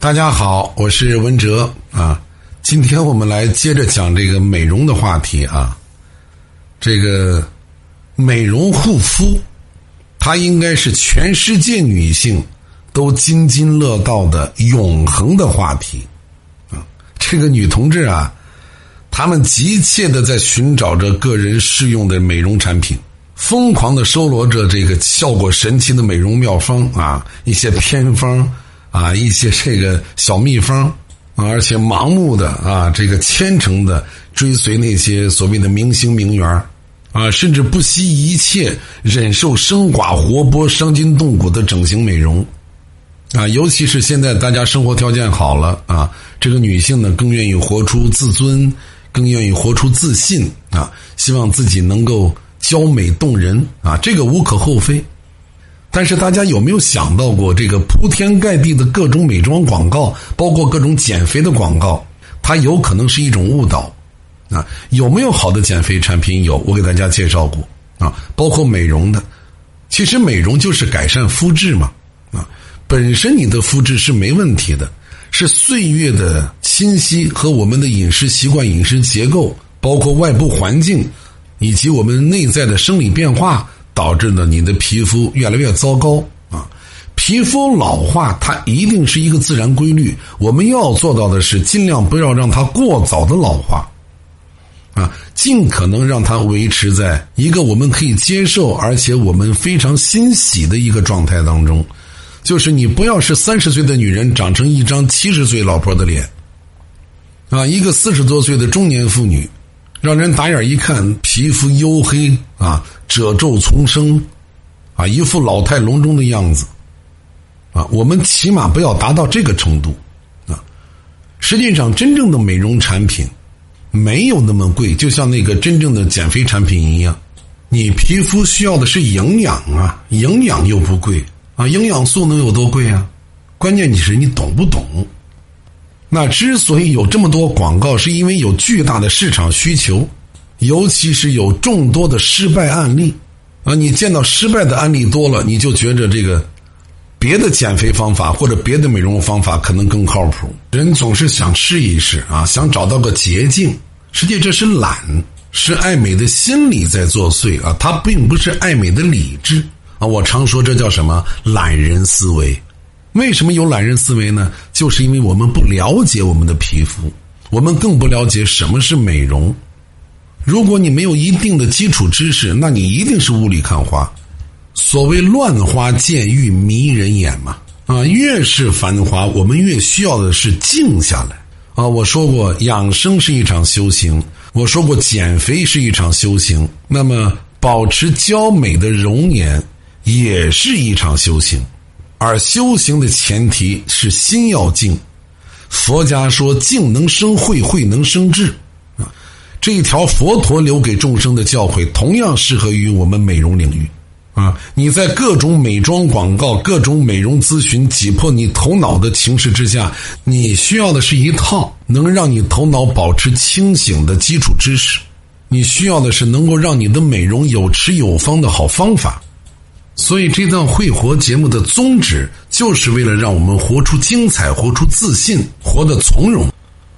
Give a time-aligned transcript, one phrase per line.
[0.00, 2.18] 大家好，我是文哲啊。
[2.62, 5.76] 今天我们来接着讲这个美容的话题啊。
[6.80, 7.46] 这个
[8.16, 9.38] 美容护肤，
[10.18, 12.42] 它应该是全世界女性
[12.94, 16.02] 都津津乐道的永恒的话题
[16.70, 16.80] 啊。
[17.18, 18.32] 这个女同志啊，
[19.10, 22.96] 她们急切的在寻找着个人适用的美容产品。
[23.34, 28.50] 疯狂的搜罗着这个效果神奇的美容妙方啊，一些偏方
[28.90, 30.92] 啊，一些这个小秘方，
[31.36, 36.48] 而且盲目的啊，这个虔诚的追随那些所谓的明星名媛
[37.12, 42.44] 啊，甚至不惜一切忍受生寡活剥、伤筋动骨的整形美容
[43.32, 48.72] 啊，尤其是现在大家生活条件好了啊，这个女性呢更愿意活出自尊，
[49.12, 52.34] 更愿意活出自信啊，希望自己能够。
[52.60, 55.02] 娇美动人啊，这个无可厚非。
[55.90, 62.06] 但是大家有没有想到过，这个铺天盖地的各种美妆广告，包括各种减肥的广告，
[62.40, 63.92] 它有可能是一种误导
[64.50, 64.64] 啊？
[64.90, 66.44] 有没有好的减肥产品？
[66.44, 69.22] 有，我给大家介绍过啊，包括美容的。
[69.88, 71.90] 其实美容就是改善肤质嘛
[72.30, 72.48] 啊，
[72.86, 74.88] 本身你的肤质是没问题的，
[75.32, 81.04] 是岁月的侵袭和我们的饮食习惯、饮食结构，包括外部环境。
[81.62, 83.68] 以及我们内在的生理变化
[84.00, 86.66] 导致呢你的皮肤越来越糟糕啊！
[87.16, 93.86] 皮肤老化它一定是一个自然规律，我们要做到的是尽量不要让它过早的老化，
[94.94, 101.84] 啊，尽可能让它维持在一个我们可以接受而且我们非常欣喜的一个状态当中。
[102.42, 106.26] 就是你不要是三十岁的女人长成一张七十岁老婆的脸，
[107.50, 109.46] 啊，一个四十多岁的中年妇女。
[110.00, 114.20] 让人打眼一看，皮肤黝黑啊，褶皱丛生，
[114.94, 116.64] 啊，一副老态龙钟的样子，
[117.72, 119.94] 啊，我们起码不要达到这个程度，
[120.46, 120.62] 啊，
[121.38, 123.26] 实际上真正的美容产品
[123.90, 127.14] 没有那么贵，就像那个真正的减肥产品一样，
[127.68, 131.22] 你皮肤需要的是营养啊，营养又不贵
[131.56, 133.06] 啊，营养素能有多贵啊？
[133.58, 134.82] 关键你是你懂不懂？
[136.12, 140.06] 那之所以有这么多广告，是因为有巨大的市场需求，
[140.58, 143.14] 尤其是有众多的失败案例
[143.62, 143.76] 啊！
[143.76, 146.44] 你见到失败的案例多了，你就觉着这个
[147.16, 150.52] 别的减肥方法或者别的美容方法可能更靠谱。
[150.72, 153.72] 人总是想试一试啊，想找到个捷径。
[154.10, 154.98] 实际这是懒，
[155.52, 157.76] 是爱美的心理在作祟啊！
[157.78, 159.64] 它并不是爱美的理智
[160.00, 160.06] 啊！
[160.08, 162.60] 我常说这叫什么懒人思维。
[163.12, 164.52] 为什么有懒人思维呢？
[164.72, 167.12] 就是因为我们不了解我们的皮肤，
[167.50, 169.54] 我们更不了解什么是美容。
[170.44, 174.10] 如果你没有一定的基础知识，那你一定是雾里看花。
[174.74, 181.36] 所谓乱花渐欲迷人眼嘛，啊，越是繁华，我们越需要的是静下来。
[181.74, 184.22] 啊，我说过养生是一场修行，
[184.52, 189.62] 我说过减肥是一场修行，那么保持娇美的容颜
[190.04, 191.60] 也是一场修行。
[192.22, 194.94] 而修行的前提是心要静，
[195.70, 198.54] 佛家说静能生慧，慧能生智，
[198.98, 199.08] 啊，
[199.58, 203.88] 这一条佛陀留给众生的教诲，同样适合于我们美容领域，
[204.34, 209.90] 啊，你在各种美妆广告、各种美容咨询挤破你头脑的情势之下，
[210.22, 215.00] 你需要的是一套能让你头脑保持清醒的基础知识，
[215.48, 219.22] 你需要的是能够让你的美容有持有方的好方法。
[220.00, 226.50] 所以，这档会活节目的宗旨，就是为了让我们活出精彩，活出自信，活得从容。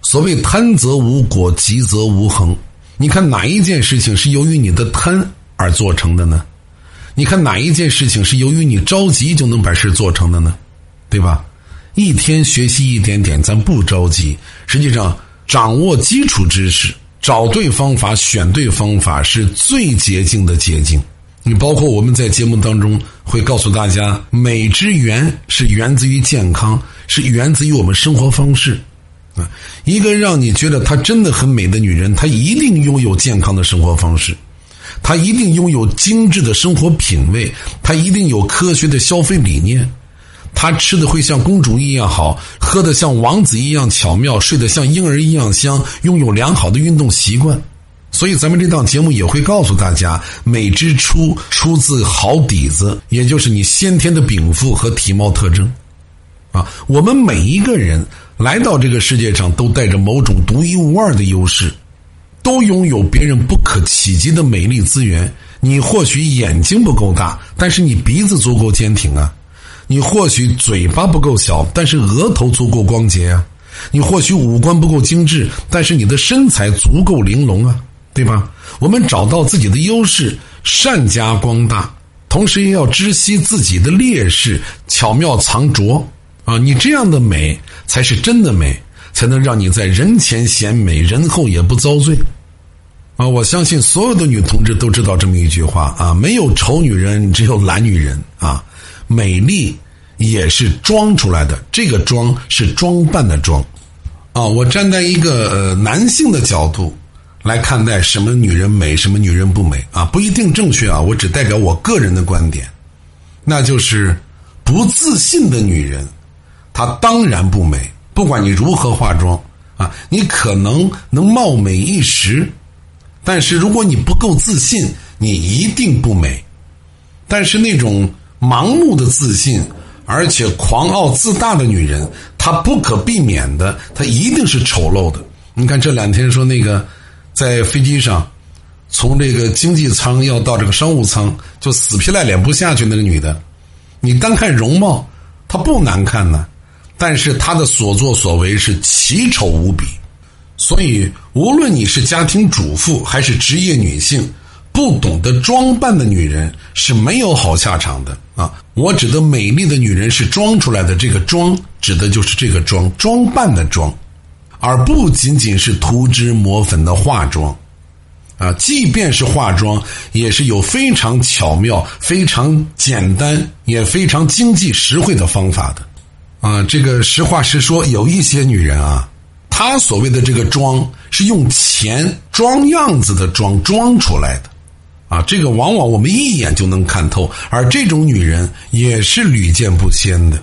[0.03, 2.57] 所谓贪则无果，急则无恒。
[2.97, 5.21] 你看哪一件事情是由于你的贪
[5.57, 6.47] 而做成的呢？
[7.17, 10.57] 你看哪一件事情是由于你着急就能把事做成的呢？
[11.11, 11.45] 对吧？
[11.97, 14.39] 一天学习一点点，咱不着急。
[14.69, 15.15] 实际上，
[15.49, 21.03] 掌握基础知识，找对方法，选对方法，是最捷径的捷径。
[21.45, 28.79] 你包括我们在节目当中会告诉大家，美之源是源自于健康，是源自于我们生活方式。
[29.35, 29.51] 啊，
[29.85, 34.37] 一个让你觉得她真的很美的女人，她一定拥有健康的生活方式，
[35.03, 37.51] 她一定拥有精致的生活品味，
[37.83, 39.91] 她一定有科学的消费理念，
[40.55, 47.61] 她吃的会像公主一样好，喝的像王子一样巧妙，睡得像婴儿一样香，拥有良好的运动习惯。
[48.13, 55.73] 所以，咱们这档节目也会告诉大家，美之初出自好底子，也就是你先天的禀赋和体貌特征。
[56.53, 58.05] 啊，我们每一个人
[58.37, 61.73] 来到这个世界上，都带着某种独一无二的优势，
[62.43, 65.33] 都拥有别人不可企及的美丽资源。
[65.61, 69.33] 你或许眼睛不够大，但是你鼻子足够坚挺啊；
[69.87, 73.43] 你或许嘴巴不够小，但是额头足够光洁啊；
[73.91, 77.81] 你或许五官不够精致，但是你的身材足够玲珑啊，
[78.15, 78.51] 对吧？
[78.79, 81.91] 我们找到自己的优势，善加光大，
[82.29, 86.07] 同时也要知悉自己的劣势，巧妙藏拙
[86.45, 86.59] 啊！
[86.59, 88.81] 你这样的美才是真的美，
[89.13, 92.19] 才能让你在人前显美，人后也不遭罪。
[93.17, 98.63] 啊，我相信所有的女同志都知道这么一句话啊：没有丑女人，只有懒女人啊。
[99.07, 99.77] 美丽
[100.17, 103.63] 也是装出来的，这个装是装扮的装。
[104.33, 106.97] 啊，我站在一个呃男性的角度
[107.43, 111.01] 来看待什么女人美，什么女人不美啊，不一定正确啊。
[111.01, 112.67] 我只代表我个人的观点，
[113.45, 114.17] 那就是
[114.65, 116.07] 不自信的女人，
[116.73, 117.79] 她当然不美。
[118.15, 119.41] 不管你如何化妆
[119.77, 122.49] 啊，你可能能貌美一时。
[123.25, 124.87] 但是如果你不够自信，
[125.19, 126.45] 你一定不美。
[127.27, 129.63] 但是那种盲目的自信，
[130.05, 132.07] 而且狂傲自大的女人，
[132.37, 135.19] 她不可避免的，她一定是丑陋的。
[135.55, 136.87] 你看这两天说那个，
[137.33, 138.31] 在飞机上，
[138.89, 143.41] 从这个经济舱要到这个商务舱，就死皮赖脸不下去那个女的，
[144.01, 145.09] 你单看容貌，
[145.49, 146.47] 她不难看呢，
[146.99, 149.85] 但是她的所作所为是奇丑无比。
[150.59, 154.33] 所以，无论你是家庭主妇还是职业女性，
[154.71, 158.53] 不懂得装扮的女人是没有好下场的啊！
[158.75, 163.93] 我指的美丽的女人是装出来的，这个“装”指的就是这个装装扮的“装”，
[164.63, 167.55] 而不仅仅是涂脂抹粉的化妆
[168.39, 168.53] 啊！
[168.55, 169.83] 即便是化妆，
[170.13, 176.65] 也是有非常巧妙、非常简单、也非常经济实惠的方法的啊！
[176.69, 179.09] 这个实话实说，有一些女人啊。
[179.55, 184.51] 他所谓的这个装是用钱装样子的装装出来的，
[185.09, 190.43] 啊，这个往往我们一眼就能看透，而这种女人也是屡见不鲜的，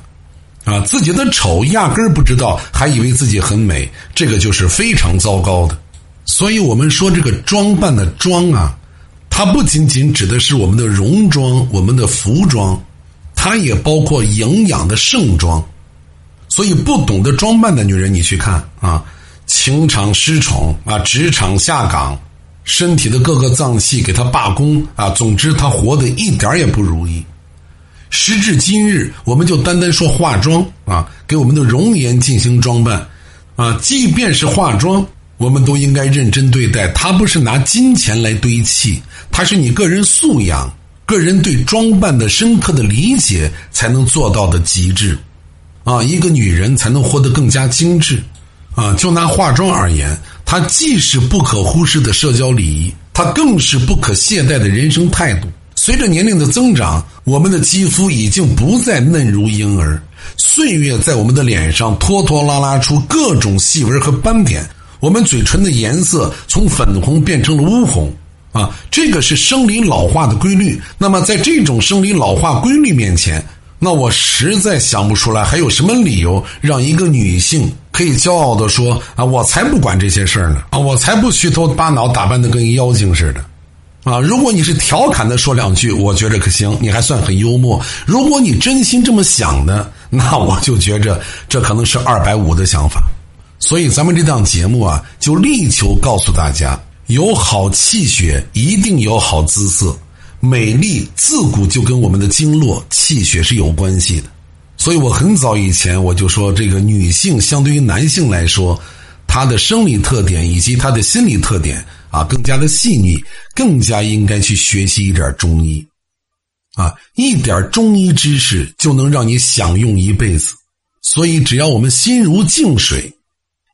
[0.69, 5.77] 啊，自己的丑压根儿不知道，还以为自己很美，这个就是非常糟糕的。
[6.25, 8.77] 所以我们说这个装扮的装啊，
[9.30, 12.80] 它不仅仅指的是我们的戎装、我们的服装，
[13.33, 15.63] 它也包括营养的盛装。
[16.50, 19.04] 所以，不懂得装扮的女人，你去看啊，
[19.45, 22.19] 情场失宠啊，职场下岗，
[22.63, 27.24] 身体的各个脏器给她罢工啊，总之她活得一点也不如意。
[28.10, 33.08] 时至今日，我们就单单说化妆啊，给我们的容颜进行装扮
[33.56, 35.06] 啊，即便是化妆，
[35.38, 36.88] 我们都应该认真对待。
[36.90, 39.02] 它不是拿金钱来堆砌，
[39.32, 40.72] 它是你个人素养、
[41.06, 45.18] 个人对装扮的深刻的理解才能做到的极致。
[45.84, 48.22] 啊，一个女人才能活得更加精致，
[48.76, 50.16] 啊，就拿化妆而言，
[50.46, 55.48] 它既是不可忽视的社交礼仪，它更是不可懈怠的人生态度。
[55.90, 60.00] 随着年龄的增长，我们的肌肤已经不再嫩如婴儿，
[60.38, 64.64] 岁月在我们的脸上拖拖拉拉出各种细纹和斑点，
[65.00, 68.14] 我们嘴唇的颜色从粉红变成了乌红，
[68.52, 70.80] 啊，这个是生理老化的规律。
[70.96, 73.44] 那么，在这种生理老化规律面前，
[73.80, 80.62] 那我实在想不出来，还有什么理由让一个女性可以骄傲的说啊，我才不管这些事儿呢。
[80.70, 83.44] 啊，我才不虚头巴脑打扮的跟妖精似的，
[84.04, 87.81] 啊，如果你是调侃的说两句，我觉着可行，你还算很幽默。
[88.06, 93.01] 如果你真心这么想的，那我就觉着这可能是二百五的想法。
[93.60, 99.95] 所以咱们这档节目啊，就力求告诉大家，有好气血，一定有好姿色。
[100.40, 104.30] 美丽自古就跟我们的经络气血是有关系的，
[104.78, 108.80] 所以我很早以前我就说，这个女性相对于男性来说，
[109.28, 113.23] 她的生理特点以及她的心理特点啊，更加的细腻，
[113.56, 115.85] 更加应该去学习一点中医，
[116.75, 120.54] 啊，一点中医知识就能让你享用一辈子。
[121.01, 123.11] 所以，只要我们心如静水，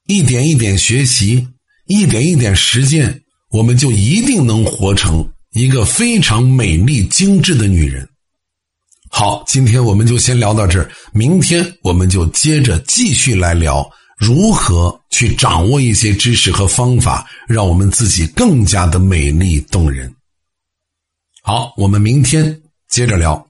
[0.07, 1.47] 一点一点学习，
[1.87, 5.27] 一点一点实践，我们就一定能活成。
[5.53, 8.07] 一个非常美丽精致的女人。
[9.09, 20.13] 好，今天我们就先聊到这儿，明天我们就接着继续来聊如何去掌握一些知识和方法，让我们自己更加的美丽动人。
[21.41, 23.45] 好，我们明天接着聊。